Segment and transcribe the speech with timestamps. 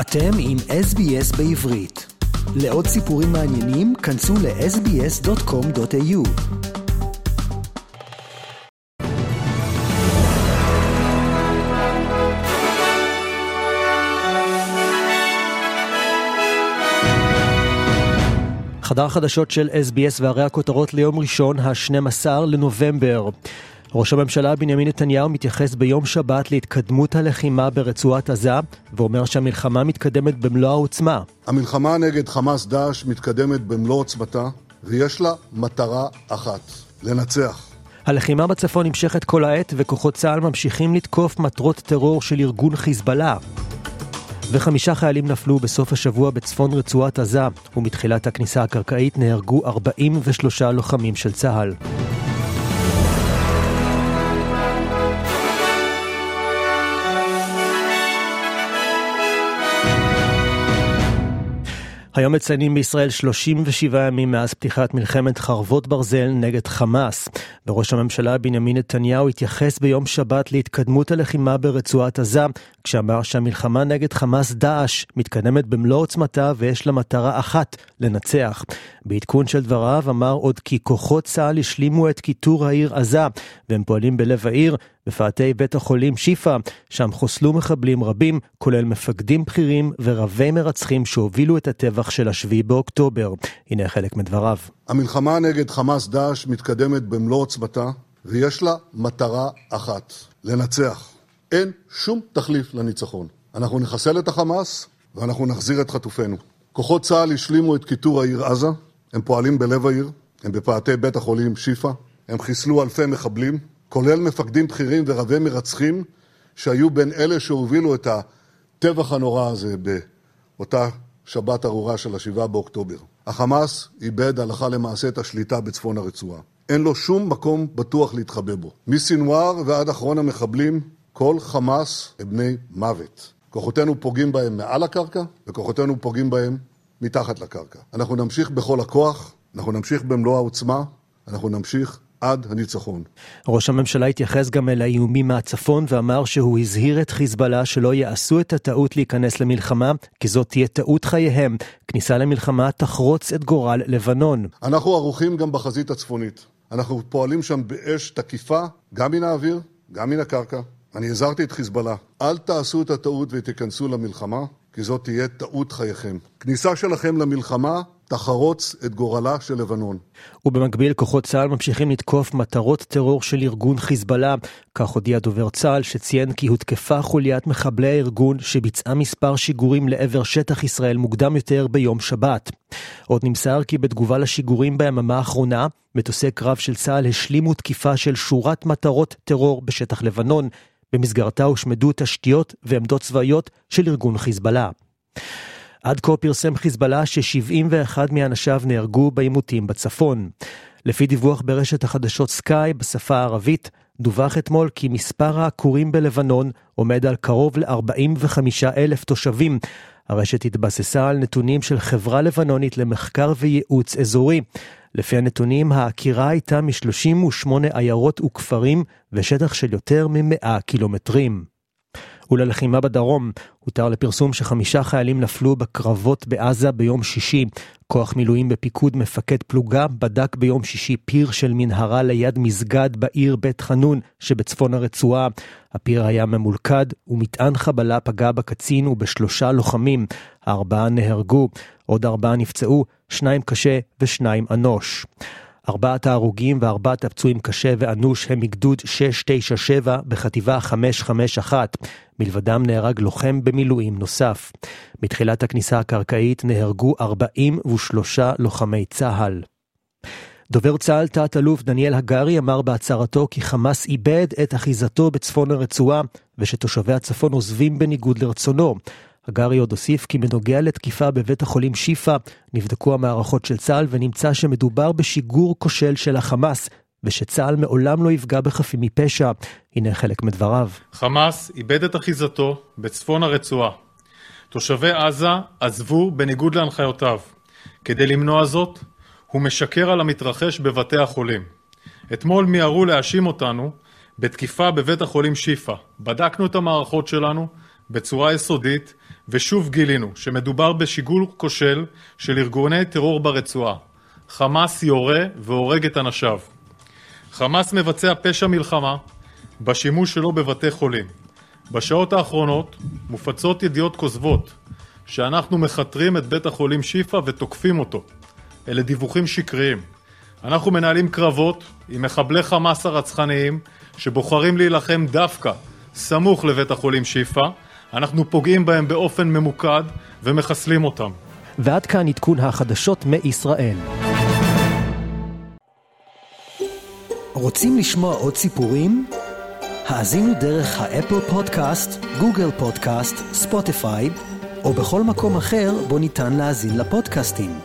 [0.00, 2.06] אתם עם SBS בעברית.
[2.56, 6.28] לעוד סיפורים מעניינים, כנסו ל-sbs.com.au.
[18.82, 23.28] חדר החדשות של SBS והרי הכותרות ליום ראשון, ה-12 לנובמבר.
[23.94, 28.52] ראש הממשלה בנימין נתניהו מתייחס ביום שבת להתקדמות הלחימה ברצועת עזה,
[28.92, 31.22] ואומר שהמלחמה מתקדמת במלוא העוצמה.
[31.46, 34.48] המלחמה נגד חמאס דאעש מתקדמת במלוא עוצמתה,
[34.84, 36.60] ויש לה מטרה אחת,
[37.02, 37.66] לנצח.
[38.06, 43.36] הלחימה בצפון נמשכת כל העת, וכוחות צה"ל ממשיכים לתקוף מטרות טרור של ארגון חיזבאללה.
[44.50, 47.42] וחמישה חיילים נפלו בסוף השבוע בצפון רצועת עזה,
[47.76, 51.97] ומתחילת הכניסה הקרקעית נהרגו 43 לוחמים של צה"ל.
[62.18, 67.28] היום מציינים בישראל 37 ימים מאז פתיחת מלחמת חרבות ברזל נגד חמאס,
[67.66, 72.46] וראש הממשלה בנימין נתניהו התייחס ביום שבת להתקדמות הלחימה ברצועת עזה,
[72.84, 78.64] כשאמר שהמלחמה נגד חמאס דאעש מתקדמת במלוא עוצמתה ויש לה מטרה אחת, לנצח.
[79.04, 83.26] בעדכון של דבריו אמר עוד כי כוחות צה"ל השלימו את כיתור העיר עזה,
[83.68, 86.56] והם פועלים בלב העיר, בפאתי בית החולים שיפא,
[86.90, 93.32] שם חוסלו מחבלים רבים, כולל מפקדים בכירים ורבי מרצחים שהובילו את הטבח של השביעי באוקטובר.
[93.70, 94.56] הנה חלק מדבריו.
[94.88, 97.90] המלחמה נגד חמאס דאעש מתקדמת במלוא עוצמתה,
[98.24, 100.12] ויש לה מטרה אחת,
[100.44, 101.08] לנצח.
[101.52, 103.26] אין שום תחליף לניצחון.
[103.54, 106.36] אנחנו נחסל את החמאס ואנחנו נחזיר את חטופינו.
[106.72, 108.66] כוחות צה"ל השלימו את כיתור העיר עזה,
[109.12, 110.10] הם פועלים בלב העיר,
[110.44, 111.90] הם בפאתי בית החולים שיפא,
[112.28, 116.04] הם חיסלו אלפי מחבלים, כולל מפקדים בכירים ורבי מרצחים
[116.56, 119.74] שהיו בין אלה שהובילו את הטבח הנורא הזה
[120.56, 120.88] באותה
[121.28, 122.96] שבת ארורה של השבעה באוקטובר.
[123.26, 126.40] החמאס איבד הלכה למעשה את השליטה בצפון הרצועה.
[126.68, 128.70] אין לו שום מקום בטוח להתחבא בו.
[128.86, 130.80] מסינואר ועד אחרון המחבלים,
[131.12, 133.32] כל חמאס הם בני מוות.
[133.50, 136.56] כוחותינו פוגעים בהם מעל הקרקע, וכוחותינו פוגעים בהם
[137.00, 137.78] מתחת לקרקע.
[137.94, 140.82] אנחנו נמשיך בכל הכוח, אנחנו נמשיך במלוא העוצמה,
[141.28, 143.02] אנחנו נמשיך עד הניצחון.
[143.48, 148.52] ראש הממשלה התייחס גם אל האיומים מהצפון ואמר שהוא הזהיר את חיזבאללה שלא יעשו את
[148.52, 151.56] הטעות להיכנס למלחמה, כי זאת תהיה טעות חייהם.
[151.88, 154.46] כניסה למלחמה תחרוץ את גורל לבנון.
[154.62, 156.46] אנחנו ערוכים גם בחזית הצפונית.
[156.72, 158.64] אנחנו פועלים שם באש תקיפה,
[158.94, 159.60] גם מן האוויר,
[159.92, 160.60] גם מן הקרקע.
[160.96, 166.18] אני הזהרתי את חיזבאללה, אל תעשו את הטעות ותיכנסו למלחמה, כי זאת תהיה טעות חייכם.
[166.40, 169.98] כניסה שלכם למלחמה תחרוץ את גורלה של לבנון.
[170.46, 174.34] ובמקביל כוחות צה"ל ממשיכים לתקוף מטרות טרור של ארגון חיזבאללה.
[174.74, 180.64] כך הודיע דובר צה"ל שציין כי הותקפה חוליית מחבלי הארגון שביצעה מספר שיגורים לעבר שטח
[180.64, 182.50] ישראל מוקדם יותר ביום שבת.
[183.06, 188.66] עוד נמסר כי בתגובה לשיגורים ביממה האחרונה, מטוסי קרב של צה"ל השלימו תקיפה של שורת
[188.66, 190.48] מטרות טרור בשטח לבנון.
[190.92, 194.70] במסגרתה הושמדו תשתיות ועמדות צבאיות של ארגון חיזבאללה.
[195.82, 200.30] עד כה פרסם חיזבאללה ש-71 מאנשיו נהרגו בעימותים בצפון.
[200.86, 207.16] לפי דיווח ברשת החדשות סקאי בשפה הערבית, דווח אתמול כי מספר העקורים בלבנון עומד על
[207.16, 208.38] קרוב ל-45
[208.76, 209.58] אלף תושבים.
[210.08, 214.40] הרשת התבססה על נתונים של חברה לבנונית למחקר וייעוץ אזורי.
[214.94, 221.57] לפי הנתונים, העקירה הייתה מ-38 עיירות וכפרים ושטח של יותר מ-100 קילומטרים.
[222.30, 223.30] וללחימה בדרום.
[223.58, 227.44] הותר לפרסום שחמישה חיילים נפלו בקרבות בעזה ביום שישי.
[227.86, 233.60] כוח מילואים בפיקוד מפקד פלוגה בדק ביום שישי פיר של מנהרה ליד מסגד בעיר בית
[233.60, 235.28] חנון שבצפון הרצועה.
[235.72, 240.06] הפיר היה ממולכד ומטען חבלה פגע בקצין ובשלושה לוחמים.
[240.46, 241.48] הארבעה נהרגו,
[241.86, 245.06] עוד ארבעה נפצעו, שניים קשה ושניים אנוש.
[245.68, 251.76] ארבעת ההרוגים וארבעת הפצועים קשה ואנוש הם מגדוד 697 בחטיבה 551.
[252.20, 254.52] מלבדם נהרג לוחם במילואים נוסף.
[255.00, 259.42] בתחילת הכניסה הקרקעית נהרגו 43 לוחמי צה"ל.
[260.50, 266.02] דובר צה"ל תת-אלוף דניאל הגרי אמר בהצהרתו כי חמאס איבד את אחיזתו בצפון הרצועה
[266.38, 268.74] ושתושבי הצפון עוזבים בניגוד לרצונו.
[269.28, 272.16] הגרי עוד הוסיף כי בנוגע לתקיפה בבית החולים שיפא,
[272.54, 276.68] נבדקו המערכות של צה"ל ונמצא שמדובר בשיגור כושל של החמאס,
[277.04, 279.32] ושצה"ל מעולם לא יפגע בחפים מפשע.
[279.76, 280.70] הנה חלק מדבריו.
[280.92, 283.70] חמאס איבד את אחיזתו בצפון הרצועה.
[284.48, 285.28] תושבי עזה
[285.60, 287.18] עזבו בניגוד להנחיותיו.
[287.84, 288.78] כדי למנוע זאת,
[289.26, 291.42] הוא משקר על המתרחש בבתי החולים.
[292.12, 293.70] אתמול מיהרו להאשים אותנו
[294.18, 295.74] בתקיפה בבית החולים שיפא.
[296.00, 297.46] בדקנו את המערכות שלנו
[297.90, 298.94] בצורה יסודית
[299.28, 301.84] ושוב גילינו שמדובר בשיגול כושל
[302.18, 303.74] של ארגוני טרור ברצועה.
[304.28, 306.38] חמאס יורה והורג את אנשיו.
[307.32, 308.96] חמאס מבצע פשע מלחמה
[309.60, 311.06] בשימוש שלו בבתי חולים.
[311.70, 312.76] בשעות האחרונות
[313.10, 314.52] מופצות ידיעות כוזבות
[315.06, 318.02] שאנחנו מכתרים את בית החולים שיפא ותוקפים אותו.
[318.68, 319.80] אלה דיווחים שקריים.
[320.44, 323.58] אנחנו מנהלים קרבות עם מחבלי חמאס הרצחניים
[323.98, 325.52] שבוחרים להילחם דווקא
[325.94, 327.48] סמוך לבית החולים שיפא.
[327.92, 329.82] אנחנו פוגעים בהם באופן ממוקד
[330.22, 331.10] ומחסלים אותם.
[331.58, 333.76] ועד כאן עדכון החדשות מישראל.
[337.32, 339.06] רוצים לשמוע עוד סיפורים?
[339.86, 344.10] האזינו דרך האפל פודקאסט, גוגל פודקאסט, ספוטיפיי,
[344.64, 347.58] או בכל מקום אחר בו ניתן להאזין לפודקאסטים.